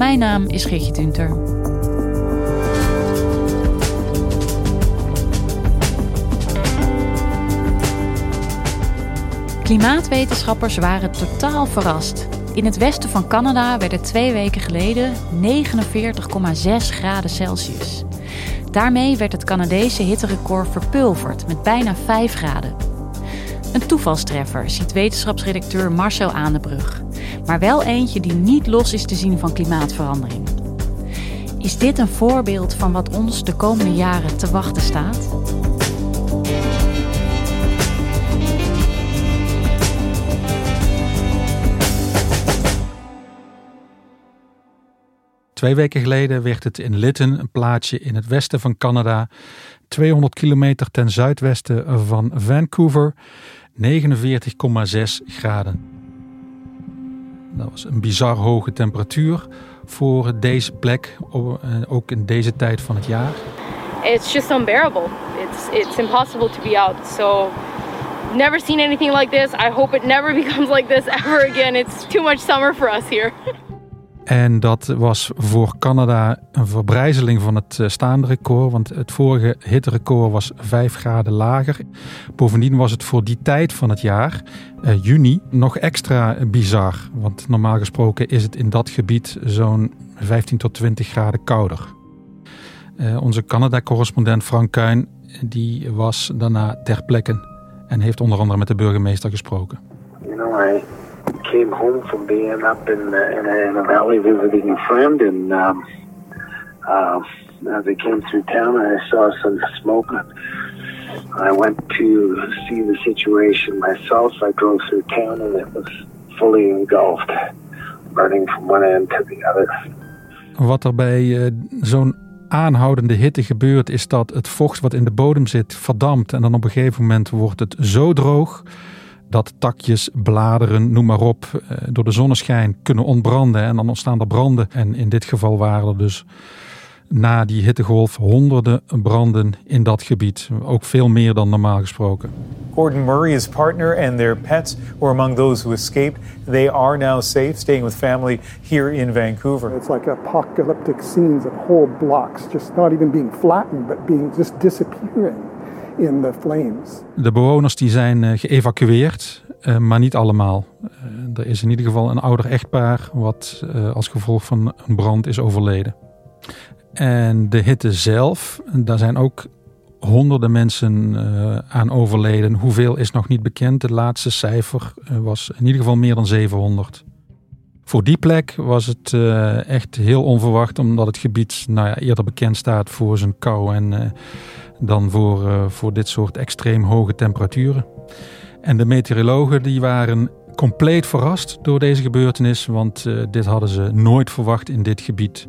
[0.00, 1.36] Mijn naam is Geertje Tunter.
[9.62, 12.28] Klimaatwetenschappers waren totaal verrast.
[12.54, 15.56] In het westen van Canada werden twee weken geleden 49,6
[16.76, 18.04] graden Celsius.
[18.70, 22.74] Daarmee werd het Canadese hitterecord verpulverd met bijna 5 graden.
[23.72, 27.02] Een toevalstreffer, ziet wetenschapsredacteur Marcel Aandebrug.
[27.50, 30.48] Maar wel eentje die niet los is te zien van klimaatverandering.
[31.58, 35.28] Is dit een voorbeeld van wat ons de komende jaren te wachten staat?
[45.52, 49.28] Twee weken geleden werd het in Lytton, een plaatsje in het westen van Canada,
[49.88, 53.14] 200 kilometer ten zuidwesten van Vancouver,
[53.72, 53.86] 49,6
[55.26, 55.99] graden.
[57.50, 59.46] Dat was een bizar hoge temperatuur
[59.84, 61.16] voor deze plek,
[61.88, 63.32] ook in deze tijd van het jaar.
[64.04, 65.08] It's just unbearable.
[65.38, 67.06] It's it's impossible to be out.
[67.06, 67.50] So
[68.34, 69.52] never seen anything like this.
[69.52, 71.74] I hope it never becomes like this ever again.
[71.76, 73.32] It's too much summer for us here.
[74.24, 80.32] En dat was voor Canada een verbrijzeling van het staande record, want het vorige hitterecord
[80.32, 81.80] was 5 graden lager.
[82.34, 84.42] Bovendien was het voor die tijd van het jaar,
[84.82, 86.94] eh, juni, nog extra bizar.
[87.14, 91.86] Want normaal gesproken is het in dat gebied zo'n 15 tot 20 graden kouder.
[92.96, 95.08] Eh, onze Canada-correspondent Frank Kuin
[95.40, 97.48] die was daarna ter plekke
[97.88, 99.78] en heeft onder andere met de burgemeester gesproken.
[101.50, 105.20] Came home from being up in, uh, in, a, in a valley visiting a friend,
[105.20, 105.86] and um,
[106.86, 107.20] uh,
[107.76, 110.10] as I came through town, I saw some smoke.
[111.48, 112.08] I went to
[112.68, 114.32] see the situation myself.
[114.42, 115.88] I drove through town, and it was
[116.38, 117.30] fully engulfed,
[118.12, 119.68] burning from one end to the other.
[120.56, 121.50] Wat er bij uh,
[121.80, 122.14] zo'n
[122.48, 126.32] aanhoudende hitte gebeurt, is dat het vocht wat in de bodem zit verdampt.
[126.32, 128.62] En dan op een gegeven moment wordt het zo droog
[129.30, 133.62] dat takjes, bladeren, noem maar op, eh, door de zonneschijn kunnen ontbranden.
[133.62, 134.68] En dan ontstaan er branden.
[134.72, 136.24] En in dit geval waren er dus
[137.08, 140.50] na die hittegolf honderden branden in dat gebied.
[140.62, 142.30] Ook veel meer dan normaal gesproken.
[142.74, 146.20] Gordon Murray, his partner, and their pets were among those who escaped.
[146.44, 149.76] They are now safe, staying with family here in Vancouver.
[149.76, 154.58] It's like apocalyptic scenes of whole blocks just not even being flattened, but being just
[154.58, 155.49] disappearing
[156.00, 157.02] in the flames.
[157.16, 160.66] De bewoners die zijn uh, geëvacueerd, uh, maar niet allemaal.
[160.82, 160.90] Uh,
[161.34, 165.38] er is in ieder geval een ouder echtpaar wat als gevolg van een brand is
[165.38, 165.94] overleden.
[166.92, 169.46] En de hitte zelf, daar zijn ook
[169.98, 171.16] honderden mensen
[171.68, 172.54] aan overleden.
[172.54, 173.82] Hoeveel is nog niet bekend.
[173.82, 177.04] Het laatste cijfer was in ieder geval meer dan 700.
[177.84, 179.12] Voor die plek was het
[179.66, 184.12] echt heel onverwacht, omdat het gebied nou ja, eerder bekend staat voor zijn kou en
[184.80, 187.86] dan voor, voor dit soort extreem hoge temperaturen.
[188.60, 190.30] En de meteorologen die waren
[190.60, 195.48] compleet verrast door deze gebeurtenis, want uh, dit hadden ze nooit verwacht in dit gebied.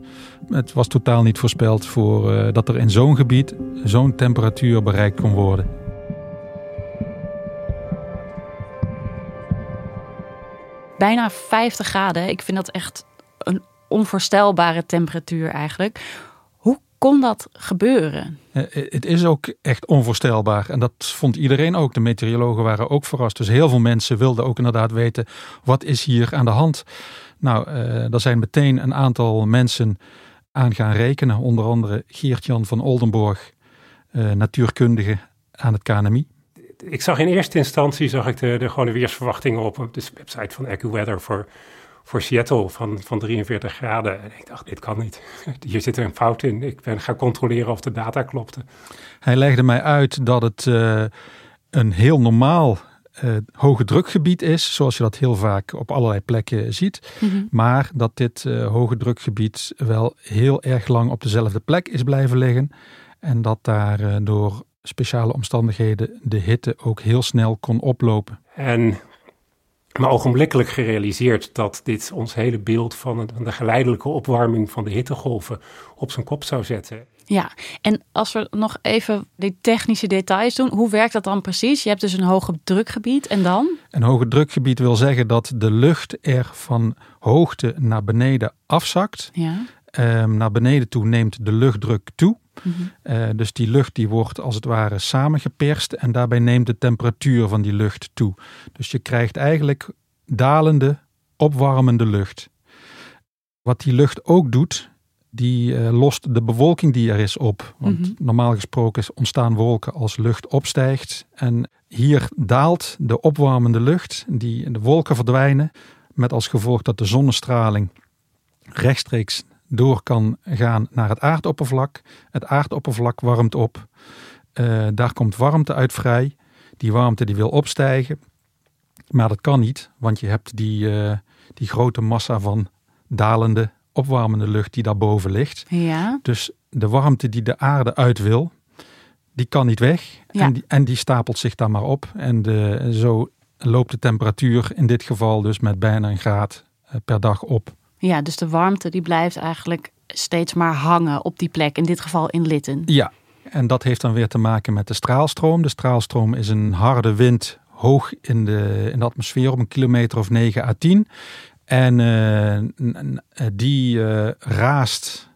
[0.49, 5.21] Het was totaal niet voorspeld voor, uh, dat er in zo'n gebied zo'n temperatuur bereikt
[5.21, 5.69] kon worden.
[10.97, 13.05] Bijna 50 graden, ik vind dat echt
[13.37, 15.99] een onvoorstelbare temperatuur eigenlijk.
[17.01, 18.39] Kon dat gebeuren?
[18.89, 20.69] Het is ook echt onvoorstelbaar.
[20.69, 21.93] En dat vond iedereen ook.
[21.93, 23.37] De meteorologen waren ook verrast.
[23.37, 25.25] Dus heel veel mensen wilden ook inderdaad weten:
[25.63, 26.83] wat is hier aan de hand?
[27.37, 29.97] Nou, uh, er zijn meteen een aantal mensen
[30.51, 31.37] aan gaan rekenen.
[31.37, 33.51] Onder andere Geert-Jan van Oldenborg,
[34.11, 35.17] uh, natuurkundige
[35.51, 36.27] aan het KNMI.
[36.83, 40.55] Ik zag in eerste instantie zag ik de, de gewone weersverwachtingen op, op de website
[40.55, 41.47] van AccuWeather voor
[42.03, 44.21] voor Seattle van, van 43 graden.
[44.21, 45.21] En ik dacht, dit kan niet.
[45.67, 46.63] Hier zit er een fout in.
[46.63, 48.59] Ik ben gaan controleren of de data klopte.
[49.19, 51.03] Hij legde mij uit dat het uh,
[51.69, 52.77] een heel normaal
[53.23, 57.17] uh, hoge drukgebied is, zoals je dat heel vaak op allerlei plekken ziet.
[57.19, 57.47] Mm -hmm.
[57.51, 62.37] Maar dat dit uh, hoge drukgebied wel heel erg lang op dezelfde plek is blijven
[62.37, 62.69] liggen.
[63.19, 68.39] En dat daar uh, door speciale omstandigheden de hitte ook heel snel kon oplopen.
[68.55, 68.97] En
[69.99, 75.59] maar ogenblikkelijk gerealiseerd dat dit ons hele beeld van de geleidelijke opwarming van de hittegolven
[75.95, 77.05] op zijn kop zou zetten.
[77.25, 77.51] Ja,
[77.81, 81.83] en als we nog even die technische details doen, hoe werkt dat dan precies?
[81.83, 83.69] Je hebt dus een hoge drukgebied en dan?
[83.89, 89.29] Een hoge drukgebied wil zeggen dat de lucht er van hoogte naar beneden afzakt.
[89.33, 89.65] Ja.
[89.99, 92.37] Um, naar beneden toe neemt de luchtdruk toe.
[92.63, 93.13] Mm -hmm.
[93.15, 97.47] uh, dus die lucht die wordt als het ware samengeperst en daarbij neemt de temperatuur
[97.47, 98.33] van die lucht toe.
[98.71, 99.89] Dus je krijgt eigenlijk
[100.25, 100.97] dalende,
[101.37, 102.49] opwarmende lucht.
[103.61, 104.89] Wat die lucht ook doet,
[105.29, 107.75] die uh, lost de bewolking die er is op.
[107.77, 108.15] Want mm -hmm.
[108.19, 111.25] normaal gesproken ontstaan wolken als lucht opstijgt.
[111.33, 115.71] En hier daalt de opwarmende lucht, die, de wolken verdwijnen,
[116.13, 117.89] met als gevolg dat de zonnestraling
[118.63, 122.01] rechtstreeks door kan gaan naar het aardoppervlak.
[122.29, 123.87] Het aardoppervlak warmt op.
[124.53, 126.35] Uh, daar komt warmte uit vrij.
[126.77, 128.19] Die warmte die wil opstijgen.
[129.07, 131.17] Maar dat kan niet, want je hebt die, uh,
[131.53, 132.67] die grote massa van
[133.07, 135.65] dalende, opwarmende lucht die daarboven ligt.
[135.67, 136.19] Ja.
[136.21, 138.51] Dus de warmte die de aarde uit wil,
[139.33, 140.19] die kan niet weg.
[140.31, 140.41] Ja.
[140.41, 142.11] En, die, en die stapelt zich daar maar op.
[142.15, 146.95] En de, zo loopt de temperatuur in dit geval dus met bijna een graad uh,
[147.05, 147.75] per dag op.
[148.01, 152.01] Ja, dus de warmte die blijft eigenlijk steeds maar hangen op die plek, in dit
[152.01, 152.81] geval in Litten.
[152.85, 153.11] Ja,
[153.49, 155.61] en dat heeft dan weer te maken met de straalstroom.
[155.61, 160.17] De straalstroom is een harde wind hoog in de, in de atmosfeer op een kilometer
[160.17, 161.07] of 9 à 10.
[161.65, 165.29] En uh, die uh, raast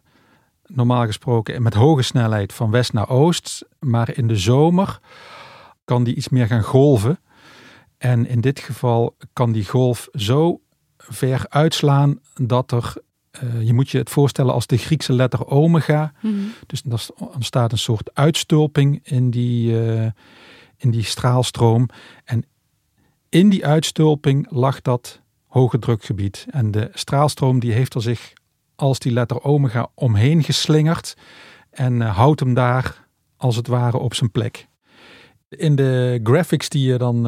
[0.66, 3.64] normaal gesproken met hoge snelheid van west naar oost.
[3.78, 4.98] Maar in de zomer
[5.84, 7.18] kan die iets meer gaan golven.
[7.98, 10.60] En in dit geval kan die golf zo
[11.08, 12.94] ver uitslaan dat er,
[13.42, 16.12] uh, je moet je het voorstellen als de Griekse letter omega.
[16.20, 16.52] Mm-hmm.
[16.66, 20.10] Dus er ontstaat een soort uitstulping in die, uh,
[20.76, 21.88] in die straalstroom.
[22.24, 22.44] En
[23.28, 26.46] in die uitstulping lag dat hoge drukgebied.
[26.50, 28.32] En de straalstroom die heeft er zich
[28.74, 31.16] als die letter omega omheen geslingerd
[31.70, 33.06] en uh, houdt hem daar
[33.36, 34.66] als het ware op zijn plek.
[35.48, 37.26] In de graphics die je dan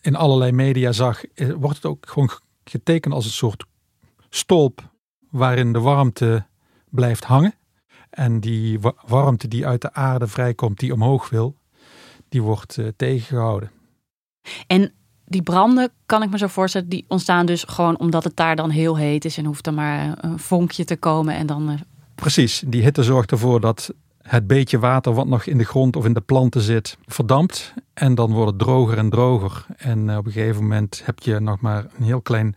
[0.00, 2.30] in allerlei media zag, wordt het ook gewoon
[2.70, 3.64] getekend als een soort
[4.28, 4.90] stolp
[5.30, 6.46] waarin de warmte
[6.88, 7.54] blijft hangen.
[8.10, 11.56] En die warmte die uit de aarde vrijkomt, die omhoog wil,
[12.28, 13.70] die wordt uh, tegengehouden.
[14.66, 14.92] En
[15.24, 18.70] die branden, kan ik me zo voorstellen, die ontstaan dus gewoon omdat het daar dan
[18.70, 21.70] heel heet is en hoeft er maar een vonkje te komen en dan...
[21.70, 21.80] Uh...
[22.14, 23.94] Precies, die hitte zorgt ervoor dat
[24.30, 27.74] het beetje water wat nog in de grond of in de planten zit, verdampt.
[27.94, 29.66] En dan wordt het droger en droger.
[29.76, 32.54] En op een gegeven moment heb je nog maar een heel klein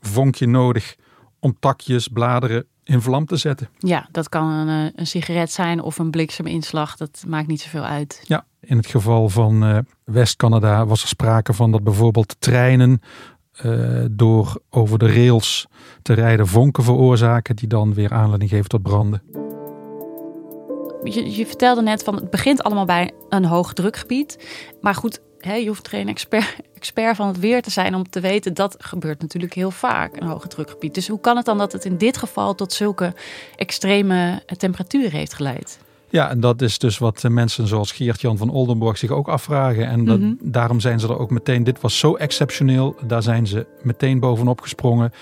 [0.00, 0.96] vonkje nodig
[1.38, 3.68] om takjes, bladeren in vlam te zetten.
[3.78, 6.96] Ja, dat kan een, een sigaret zijn of een blikseminslag.
[6.96, 8.24] Dat maakt niet zoveel uit.
[8.24, 13.00] Ja, in het geval van uh, West-Canada was er sprake van dat bijvoorbeeld treinen
[13.64, 15.66] uh, door over de rails
[16.02, 19.41] te rijden vonken veroorzaken die dan weer aanleiding geven tot branden.
[21.04, 24.38] Je, je, vertelde net van het begint allemaal bij een hoog drukgebied.
[24.80, 28.20] Maar goed, hè, je hoeft geen expert, expert van het weer te zijn om te
[28.20, 30.94] weten dat gebeurt natuurlijk heel vaak, een hoge drukgebied.
[30.94, 33.14] Dus hoe kan het dan dat het in dit geval tot zulke
[33.56, 35.78] extreme temperaturen heeft geleid?
[36.08, 39.86] Ja, en dat is dus wat mensen zoals Geert-Jan van Oldenburg zich ook afvragen.
[39.86, 40.38] En dat, mm-hmm.
[40.40, 44.60] daarom zijn ze er ook meteen, dit was zo exceptioneel, daar zijn ze meteen bovenop
[44.60, 45.12] gesprongen.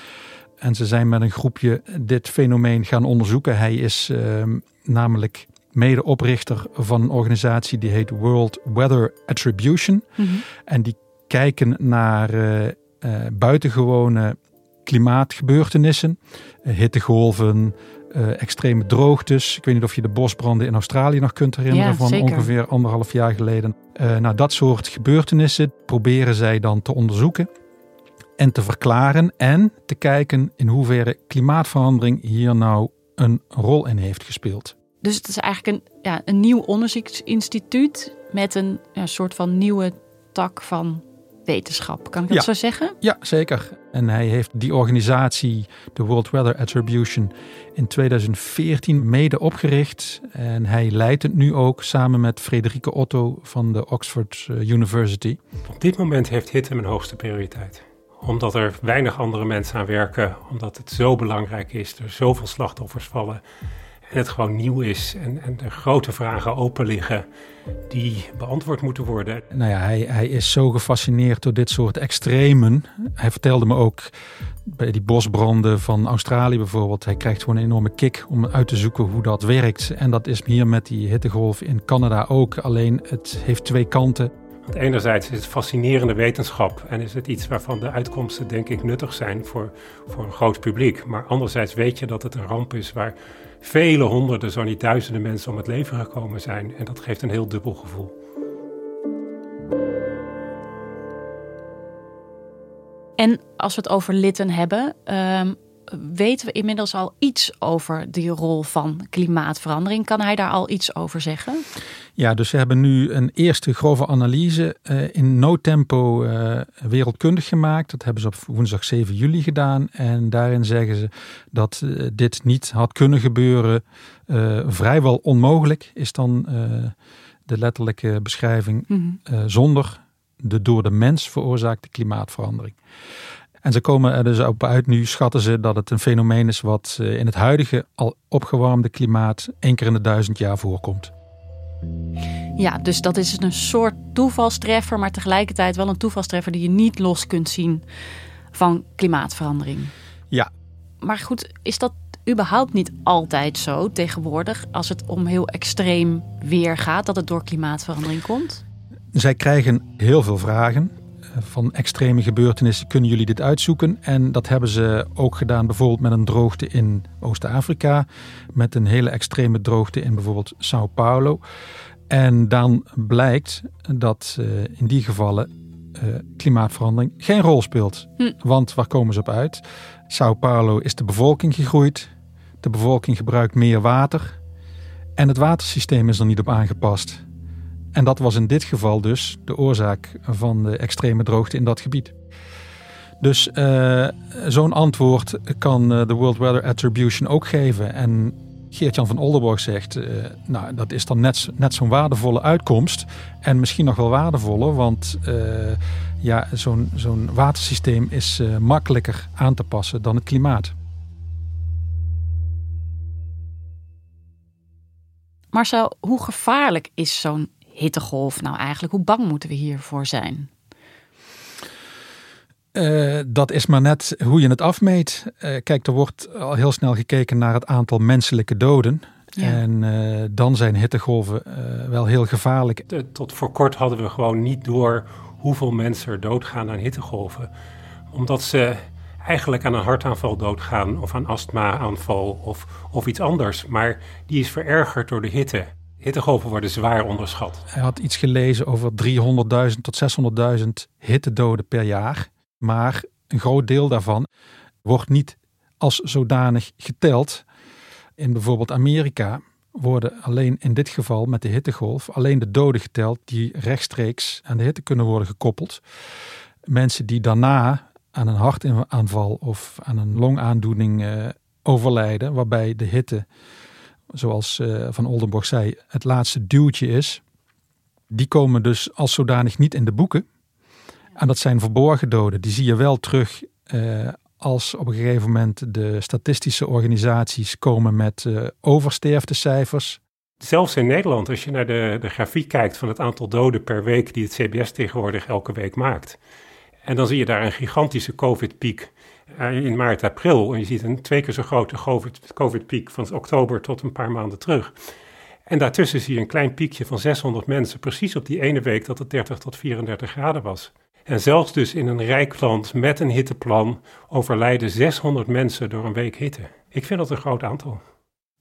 [0.56, 3.58] En ze zijn met een groepje dit fenomeen gaan onderzoeken.
[3.58, 4.42] Hij is uh,
[4.82, 10.04] namelijk medeoprichter van een organisatie die heet World Weather Attribution.
[10.16, 10.42] Mm-hmm.
[10.64, 10.96] En die
[11.26, 12.72] kijken naar uh, uh,
[13.32, 14.36] buitengewone
[14.84, 16.18] klimaatgebeurtenissen,
[16.64, 17.74] uh, hittegolven,
[18.38, 19.56] extreme droogtes.
[19.56, 22.32] Ik weet niet of je de bosbranden in Australië nog kunt herinneren ja, van zeker.
[22.32, 23.76] ongeveer anderhalf jaar geleden.
[24.20, 27.48] nou, dat soort gebeurtenissen proberen zij dan te onderzoeken
[28.40, 34.24] en te verklaren en te kijken in hoeverre klimaatverandering hier nou een rol in heeft
[34.24, 34.79] gespeeld.
[35.00, 39.92] Dus het is eigenlijk een, ja, een nieuw onderzoeksinstituut met een ja, soort van nieuwe
[40.32, 41.02] tak van
[41.44, 42.10] wetenschap.
[42.10, 42.42] Kan ik dat ja.
[42.42, 42.94] zo zeggen?
[43.00, 43.68] Ja, zeker.
[43.92, 47.32] En hij heeft die organisatie, de World Weather Attribution,
[47.74, 50.20] in 2014 mede opgericht.
[50.32, 55.36] En hij leidt het nu ook samen met Frederike Otto van de Oxford University.
[55.68, 57.82] Op dit moment heeft hitte mijn hoogste prioriteit.
[58.20, 63.04] omdat er weinig andere mensen aan werken, omdat het zo belangrijk is, er zoveel slachtoffers
[63.04, 63.42] vallen
[64.10, 67.26] en het gewoon nieuw is en, en er grote vragen open liggen
[67.88, 69.42] die beantwoord moeten worden.
[69.54, 72.84] Nou ja, hij, hij is zo gefascineerd door dit soort extremen.
[73.14, 74.02] Hij vertelde me ook
[74.64, 77.04] bij die bosbranden van Australië bijvoorbeeld.
[77.04, 79.90] Hij krijgt gewoon een enorme kick om uit te zoeken hoe dat werkt.
[79.90, 82.58] En dat is hier met die hittegolf in Canada ook.
[82.58, 84.30] Alleen het heeft twee kanten.
[84.60, 88.82] Want enerzijds is het fascinerende wetenschap en is het iets waarvan de uitkomsten denk ik
[88.82, 89.70] nuttig zijn voor,
[90.06, 91.04] voor een groot publiek.
[91.04, 93.14] Maar anderzijds weet je dat het een ramp is waar
[93.60, 96.74] vele honderden, zo niet duizenden mensen om het leven gekomen zijn.
[96.76, 98.18] En dat geeft een heel dubbel gevoel.
[103.16, 105.54] En als we het over litten hebben, ehm,
[106.14, 110.06] weten we inmiddels al iets over die rol van klimaatverandering.
[110.06, 111.54] Kan hij daar al iets over zeggen?
[112.14, 117.90] Ja, dus ze hebben nu een eerste grove analyse uh, in no-tempo uh, wereldkundig gemaakt.
[117.90, 119.88] Dat hebben ze op woensdag 7 juli gedaan.
[119.90, 121.08] En daarin zeggen ze
[121.50, 123.84] dat uh, dit niet had kunnen gebeuren.
[124.66, 126.46] vrijwel onmogelijk is dan
[127.44, 128.84] de letterlijke beschrijving.
[128.88, 129.48] Mm -hmm.
[129.48, 130.00] zonder
[130.36, 132.74] de door de mens veroorzaakte klimaatverandering.
[133.60, 136.60] En ze komen er dus op uit, nu schatten ze dat het een fenomeen is
[136.60, 141.12] wat in het huidige al opgewarmde klimaat één keer in de duizend jaar voorkomt.
[142.56, 146.98] Ja, dus dat is een soort toevalstreffer, maar tegelijkertijd wel een toevalstreffer die je niet
[146.98, 147.82] los kunt zien
[148.50, 149.78] van klimaatverandering.
[150.28, 150.50] Ja.
[150.98, 151.92] Maar goed, is dat
[152.30, 157.44] überhaupt niet altijd zo tegenwoordig als het om heel extreem weer gaat, dat het door
[157.44, 158.64] klimaatverandering komt?
[159.12, 160.90] Zij krijgen heel veel vragen
[161.38, 162.86] van extreme gebeurtenissen.
[162.86, 163.98] Kunnen jullie dit uitzoeken?
[164.00, 168.06] En dat hebben ze ook gedaan bijvoorbeeld met een droogte in Oost-Afrika.
[168.52, 171.40] Met een hele extreme droogte in bijvoorbeeld Sao Paulo.
[172.08, 173.62] En dan blijkt
[173.96, 174.46] dat uh,
[174.76, 175.50] in die gevallen
[175.92, 178.08] uh, klimaatverandering geen rol speelt.
[178.16, 178.32] Hm.
[178.38, 179.60] Want waar komen ze op uit?
[180.06, 182.10] Sao Paulo is de bevolking gegroeid.
[182.60, 184.40] De bevolking gebruikt meer water.
[185.14, 187.24] En het watersysteem is er niet op aangepast.
[187.92, 191.80] En dat was in dit geval dus de oorzaak van de extreme droogte in dat
[191.80, 192.12] gebied.
[193.20, 194.08] Dus uh,
[194.46, 197.94] zo'n antwoord kan uh, de World Weather Attribution ook geven.
[197.94, 198.34] En
[198.70, 200.04] Geert-Jan van Oldenborg zegt, uh,
[200.46, 203.04] nou dat is dan net, net zo'n waardevolle uitkomst.
[203.40, 205.18] En misschien nog wel waardevoller, want
[206.20, 210.72] ja, zo'n zo'n watersysteem is makkelijker aan te passen dan het klimaat.
[215.50, 218.92] Marcel, hoe gevaarlijk is zo'n hittegolf nou eigenlijk?
[218.92, 220.50] Hoe bang moeten we hiervoor zijn?
[222.72, 225.26] Uh, dat is maar net hoe je het afmeet.
[225.26, 229.02] Uh, kijk, er wordt al heel snel gekeken naar het aantal menselijke doden.
[229.26, 229.42] Ja.
[229.42, 231.42] En uh, dan zijn hittegolven
[231.90, 232.84] wel heel gevaarlijk.
[233.12, 235.08] Tot voor kort hadden we gewoon niet door
[235.38, 237.50] hoeveel mensen er doodgaan aan hittegolven.
[238.10, 238.76] Omdat ze
[239.26, 243.66] eigenlijk aan een hartaanval doodgaan of aan astma-aanval of, of iets anders.
[243.66, 245.66] Maar die is verergerd door de hitte.
[246.00, 247.62] Hittegolven worden zwaar onderschat.
[247.66, 248.90] Hij had iets gelezen over
[249.70, 250.02] 300.000 tot
[250.60, 252.28] 600.000 hittedoden per jaar.
[252.58, 254.26] Maar een groot deel daarvan
[254.82, 255.36] wordt niet
[255.76, 257.44] als zodanig geteld.
[258.14, 259.40] In bijvoorbeeld Amerika
[259.70, 264.56] worden alleen in dit geval met de hittegolf alleen de doden geteld die rechtstreeks aan
[264.56, 265.80] de hitte kunnen worden gekoppeld.
[266.64, 271.28] Mensen die daarna aan een hartaanval of aan een longaandoening uh,
[271.62, 273.26] overlijden, waarbij de hitte
[274.12, 277.22] zoals uh, Van Oldenborg zei, het laatste duwtje is.
[278.06, 280.26] Die komen dus als zodanig niet in de boeken.
[281.14, 282.40] En dat zijn verborgen doden.
[282.40, 283.42] Die zie je wel terug
[283.74, 290.00] uh, als op een gegeven moment de statistische organisaties komen met uh, oversterftecijfers.
[290.38, 293.84] Zelfs in Nederland, als je naar de, de grafiek kijkt van het aantal doden per
[293.84, 296.18] week die het CBS tegenwoordig elke week maakt.
[296.84, 298.88] En dan zie je daar een gigantische COVID-piek eh,
[299.38, 300.52] in maart, april.
[300.52, 301.76] En je ziet een twee keer zo grote
[302.34, 304.72] COVID-piek van oktober tot een paar maanden terug.
[305.44, 308.84] En daartussen zie je een klein piekje van 600 mensen, precies op die ene week
[308.86, 310.72] dat het 30 tot 34 graden was.
[311.04, 315.92] En zelfs dus in een rijk land met een hitteplan overlijden 600 mensen door een
[315.92, 316.40] week hitte.
[316.68, 317.80] Ik vind dat een groot aantal.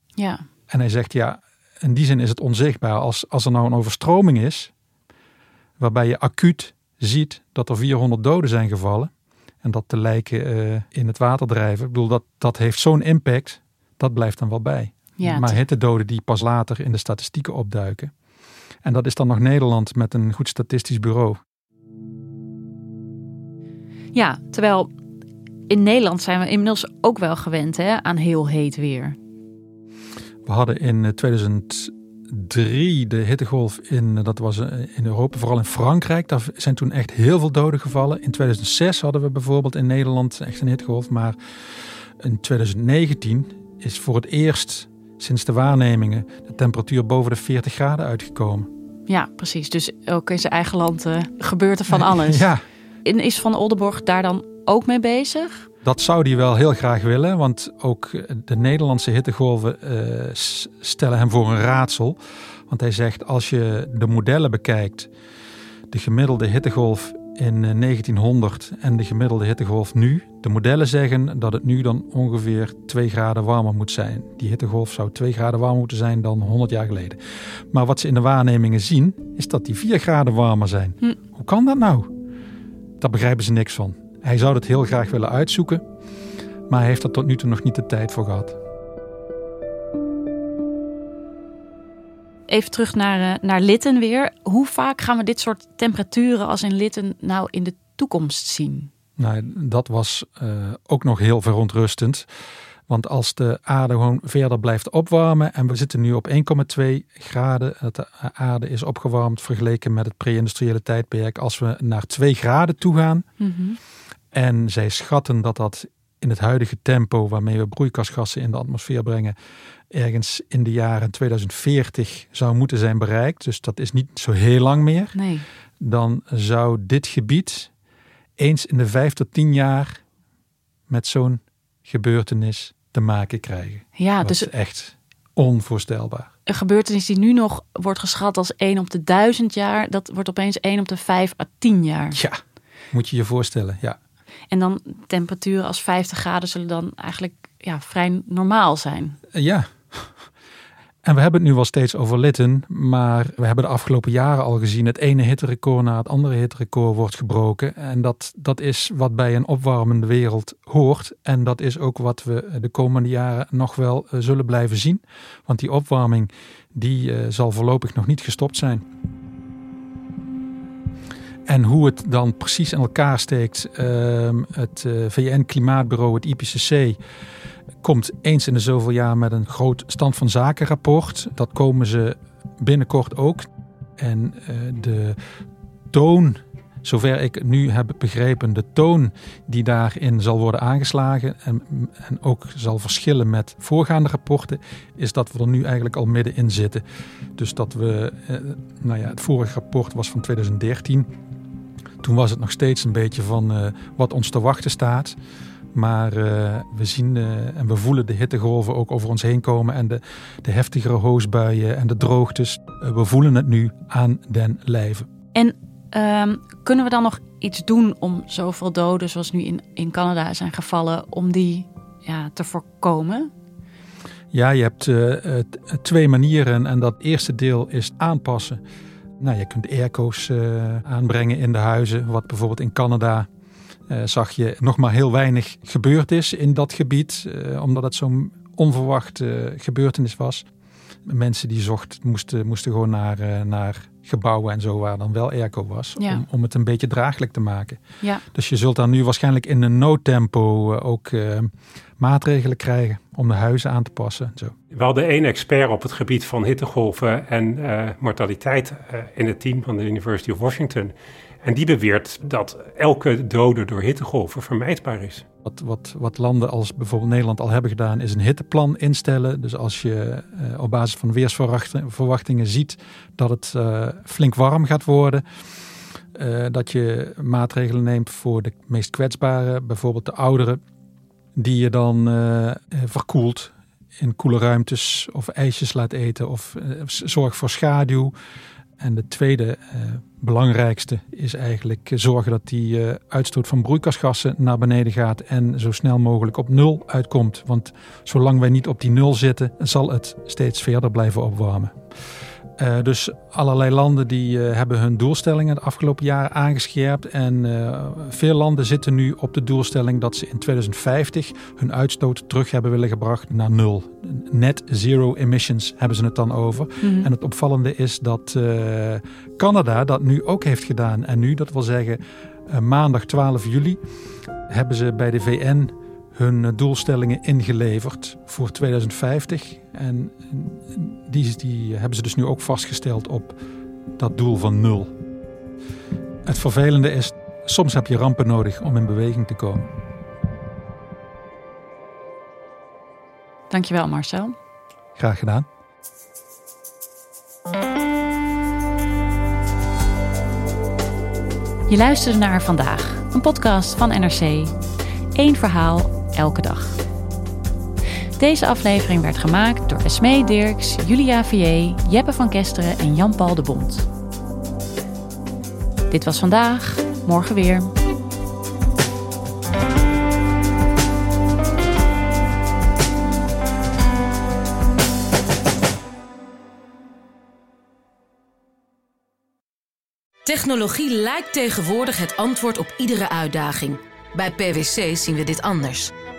[0.06, 0.40] Ja.
[0.66, 1.44] En hij zegt ja,
[1.80, 3.00] in die zin is het onzichtbaar.
[3.00, 4.74] Als, als er nou een overstroming is,
[5.78, 9.14] waarbij je acuut ziet dat er 400 doden zijn gevallen,
[9.62, 11.86] en dat de lijken uh, in het water drijven.
[11.86, 13.62] Ik bedoel, dat, dat heeft zo'n impact,
[13.98, 14.94] dat blijft dan wel bij.
[15.16, 18.14] Ja, maar hittedoden die pas later in de statistieken opduiken.
[18.82, 21.36] En dat is dan nog Nederland met een goed statistisch bureau.
[24.12, 24.92] Ja, terwijl
[25.68, 29.16] in Nederland zijn we inmiddels ook wel gewend hè, aan heel heet weer.
[30.44, 31.99] We hadden in 2016
[32.48, 34.58] 2003 de hittegolf in, dat was
[34.96, 36.28] in Europa, vooral in Frankrijk.
[36.28, 38.22] Daar zijn toen echt heel veel doden gevallen.
[38.22, 41.10] In 2006 hadden we bijvoorbeeld in Nederland echt een hittegolf.
[41.10, 41.36] Maar
[42.20, 48.06] in 2019 is voor het eerst sinds de waarnemingen de temperatuur boven de 40 graden
[48.06, 48.68] uitgekomen.
[49.06, 49.70] Ja, precies.
[49.70, 52.38] Dus ook in zijn eigen land uh, gebeurt er van alles.
[52.38, 52.60] Ja.
[53.04, 55.70] En is Van Oldenborg daar dan ook mee bezig?
[55.90, 58.10] Dat zou hij wel heel graag willen, want ook
[58.46, 60.30] de Nederlandse hittegolven uh,
[60.80, 62.18] stellen hem voor een raadsel.
[62.68, 65.10] Want hij zegt als je de modellen bekijkt,
[65.90, 70.24] de gemiddelde hittegolf in 1900 en de gemiddelde hittegolf nu.
[70.42, 74.24] De modellen zeggen dat het nu dan ongeveer 2 graden warmer moet zijn.
[74.38, 77.18] Die hittegolf zou 2 graden warmer moeten zijn dan 100 jaar geleden.
[77.72, 80.96] Maar wat ze in de waarnemingen zien, is dat die 4 graden warmer zijn.
[81.00, 81.14] Hm.
[81.32, 82.06] Hoe kan dat nou?
[83.00, 84.08] Daar begrijpen ze niks van.
[84.22, 85.82] Hij zou het heel graag willen uitzoeken,
[86.70, 88.56] maar hij heeft er tot nu toe nog niet de tijd voor gehad.
[92.46, 94.34] Even terug naar, uh, naar Litten weer.
[94.44, 98.92] Hoe vaak gaan we dit soort temperaturen als in Litten nou in de toekomst zien?
[99.16, 100.50] Nou, dat was uh,
[100.86, 102.26] ook nog heel verontrustend.
[102.86, 106.36] Want als de aarde gewoon verder blijft opwarmen en we zitten nu op 1,2
[107.08, 111.38] graden, de aarde is opgewarmd vergeleken met het pre-industriële tijdperk.
[111.38, 113.78] Als we naar 2 graden toe gaan mm -hmm.
[114.30, 115.88] En zij schatten dat dat
[116.20, 119.36] in het huidige tempo waarmee we broeikasgassen in de atmosfeer brengen,
[119.88, 123.44] ergens in de jaren 2040 zou moeten zijn bereikt.
[123.44, 125.12] Dus dat is niet zo heel lang meer.
[125.14, 125.40] Nee.
[125.78, 127.72] Dan zou dit gebied
[128.36, 130.02] eens in de vijf tot tien jaar
[130.86, 131.42] met zo'n
[131.82, 133.84] gebeurtenis te maken krijgen.
[133.92, 134.98] Ja, dat dus is echt
[135.34, 136.32] onvoorstelbaar.
[136.44, 140.30] Een gebeurtenis die nu nog wordt geschat als 1 op de duizend jaar, dat wordt
[140.30, 142.14] opeens 1 op de 5 à 10 jaar.
[142.16, 142.32] Ja,
[142.92, 144.00] moet je je voorstellen, ja.
[144.48, 149.20] En dan temperaturen als 50 graden zullen dan eigenlijk ja, vrij normaal zijn.
[149.32, 149.68] Ja.
[151.00, 154.44] En we hebben het nu wel steeds over Litten, maar we hebben de afgelopen jaren
[154.44, 157.76] al gezien het ene hitterecord na het andere hitterecord wordt gebroken.
[157.76, 161.12] En dat, dat is wat bij een opwarmende wereld hoort.
[161.22, 165.02] En dat is ook wat we de komende jaren nog wel uh, zullen blijven zien.
[165.46, 166.32] Want die opwarming
[166.74, 168.84] die zal voorlopig nog niet gestopt zijn.
[171.50, 176.96] En hoe het dan precies in elkaar steekt, uh, het uh, VN-klimaatbureau, het IPCC,
[177.82, 181.28] komt eens in de zoveel jaar met een groot stand van zaken rapport.
[181.36, 182.18] Dat komen ze
[182.64, 183.42] binnenkort ook.
[183.96, 185.14] En uh, de
[185.90, 186.38] toon,
[186.82, 189.12] zover ik nu heb begrepen, de toon
[189.46, 191.62] die daarin zal worden aangeslagen en,
[191.94, 194.60] en ook zal verschillen met voorgaande rapporten,
[194.96, 196.84] is dat we er nu eigenlijk al middenin zitten.
[197.36, 198.38] Dus dat we, uh,
[198.82, 201.06] nou ja, het vorige rapport was van 2013.
[202.02, 205.16] Toen was het nog steeds een beetje van uh, wat ons te wachten staat.
[205.74, 206.24] Maar uh,
[206.76, 209.76] we zien uh, en we voelen de hittegolven ook over ons heen komen.
[209.76, 210.00] En de,
[210.42, 212.60] de heftigere hoosbuien en de droogtes.
[212.80, 215.06] We voelen het nu aan den lijve.
[215.32, 215.48] En
[215.98, 220.34] um, kunnen we dan nog iets doen om zoveel doden zoals nu in, in Canada
[220.34, 221.68] zijn gevallen, om die
[222.00, 223.32] ja, te voorkomen?
[224.28, 224.92] Ja, je hebt
[225.82, 226.66] twee manieren.
[226.66, 228.62] En dat eerste deel is aanpassen.
[229.20, 230.32] Nou, je kunt airco's
[230.84, 232.06] aanbrengen in de huizen.
[232.06, 233.28] Wat bijvoorbeeld in Canada
[233.90, 237.96] uh, zag je nog maar heel weinig gebeurd is in dat gebied, uh, omdat het
[237.96, 240.46] zo'n onverwachte gebeurtenis was.
[241.04, 245.66] Mensen die zochten, moesten, moesten gewoon naar, naar gebouwen en zo waar dan wel airco
[245.66, 246.14] was, ja.
[246.14, 247.80] om, om het een beetje draaglijk te maken.
[248.02, 248.20] Ja.
[248.32, 251.10] Dus je zult dan nu waarschijnlijk in een noodtempo ook
[251.98, 254.26] maatregelen krijgen om de huizen aan te passen.
[254.26, 254.46] En zo.
[254.68, 257.60] We hadden één expert op het gebied van hittegolven en
[258.00, 258.74] mortaliteit
[259.16, 260.92] in het team van de University of Washington.
[261.42, 265.26] En die beweert dat elke dode door hittegolven vermijdbaar is.
[265.50, 269.42] Wat, wat, wat landen als bijvoorbeeld Nederland al hebben gedaan, is een hitteplan instellen.
[269.42, 272.78] Dus als je uh, op basis van weersverwachtingen ziet
[273.16, 275.24] dat het uh, flink warm gaat worden,
[276.22, 280.62] uh, dat je maatregelen neemt voor de meest kwetsbaren, bijvoorbeeld de ouderen,
[281.34, 282.06] die je dan
[282.86, 283.52] verkoelt
[284.00, 288.12] in koele ruimtes of ijsjes laat eten of zorg voor schaduw.
[288.80, 289.82] En de tweede uh,
[290.20, 295.72] belangrijkste is eigenlijk zorgen dat die uh, uitstoot van broeikasgassen naar beneden gaat en zo
[295.72, 297.44] snel mogelijk op nul uitkomt.
[297.46, 297.72] Want
[298.04, 301.72] zolang wij niet op die nul zitten, zal het steeds verder blijven opwarmen.
[302.62, 307.06] Uh, dus allerlei landen die uh, hebben hun doelstellingen de afgelopen jaren aangescherpt.
[307.06, 312.30] En uh, veel landen zitten nu op de doelstelling dat ze in 2050 hun uitstoot
[312.30, 314.00] terug hebben willen gebracht naar nul.
[314.32, 316.66] Net zero emissions hebben ze het dan over.
[316.66, 317.06] Mhm.
[317.06, 318.38] En het opvallende is dat
[319.38, 321.06] Canada dat nu ook heeft gedaan.
[321.06, 322.00] En nu, dat wil zeggen
[322.62, 323.78] maandag 12 juli,
[324.48, 325.70] hebben ze bij de VN
[326.20, 329.56] hun doelstellingen ingeleverd voor 2050.
[329.72, 330.12] En
[331.10, 333.34] die, die hebben ze dus nu ook vastgesteld op
[333.98, 334.88] dat doel van nul.
[336.24, 337.12] Het vervelende is,
[337.46, 339.68] soms heb je rampen nodig om in beweging te komen.
[343.50, 344.36] Dankjewel Marcel.
[344.96, 345.48] Graag gedaan.
[351.70, 354.48] Je luisterde naar Vandaag, een podcast van NRC.
[355.14, 356.68] Eén verhaal, elke dag.
[358.18, 363.42] Deze aflevering werd gemaakt door Esmee Dirks, Julia Vier, Jeppe van Kesteren en Jan-Paul de
[363.42, 363.90] Bond.
[365.90, 367.62] Dit was vandaag, morgen weer.
[380.24, 383.78] Technologie lijkt tegenwoordig het antwoord op iedere uitdaging.
[384.16, 385.92] Bij PwC zien we dit anders.